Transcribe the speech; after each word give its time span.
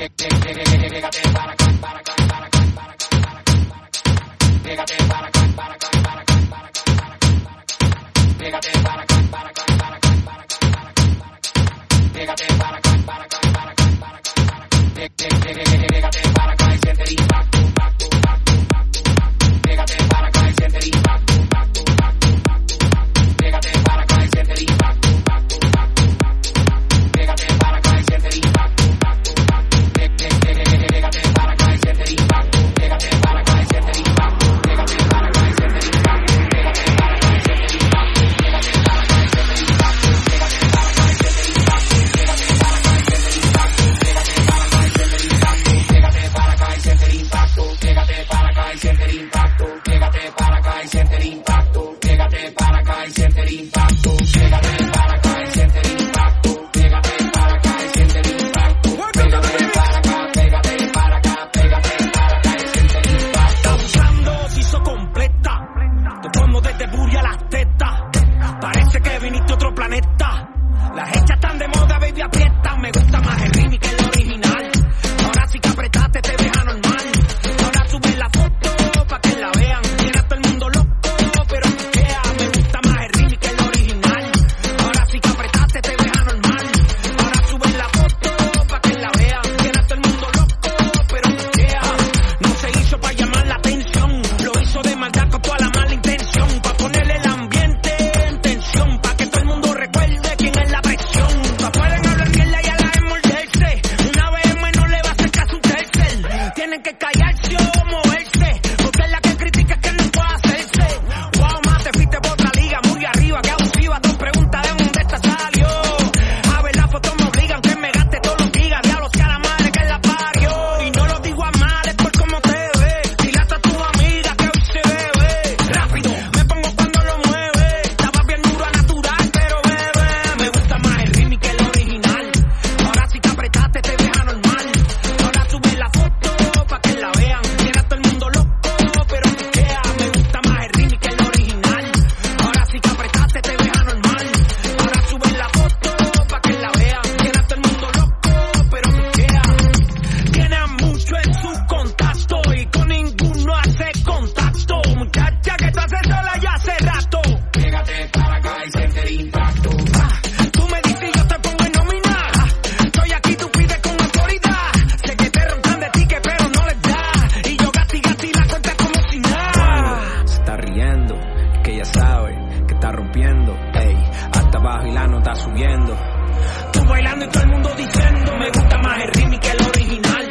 Pégate 0.00 1.20
para 1.34 1.52
acá, 1.52 1.66
para 1.82 1.98
acá. 2.00 2.09
viniste 69.20 69.52
a 69.52 69.54
otro 69.54 69.74
planeta. 69.74 70.48
Las 70.94 71.08
hechas 71.10 71.30
están 71.30 71.58
de 71.58 71.68
moda, 71.68 71.98
baby, 71.98 72.20
aprieta. 72.22 72.59
ey, 173.48 173.96
hasta 174.32 174.58
abajo 174.58 174.86
y 174.86 174.92
la 174.92 175.06
nota 175.06 175.34
subiendo. 175.34 175.96
Tú 176.72 176.80
bailando 176.88 177.24
y 177.24 177.28
todo 177.28 177.42
el 177.42 177.50
mundo 177.50 177.70
diciendo, 177.76 178.36
me 178.38 178.50
gusta 178.50 178.78
más 178.78 179.02
el 179.02 179.08
ritmo 179.12 179.40
que 179.40 179.50
el 179.50 179.66
original. 179.66 180.29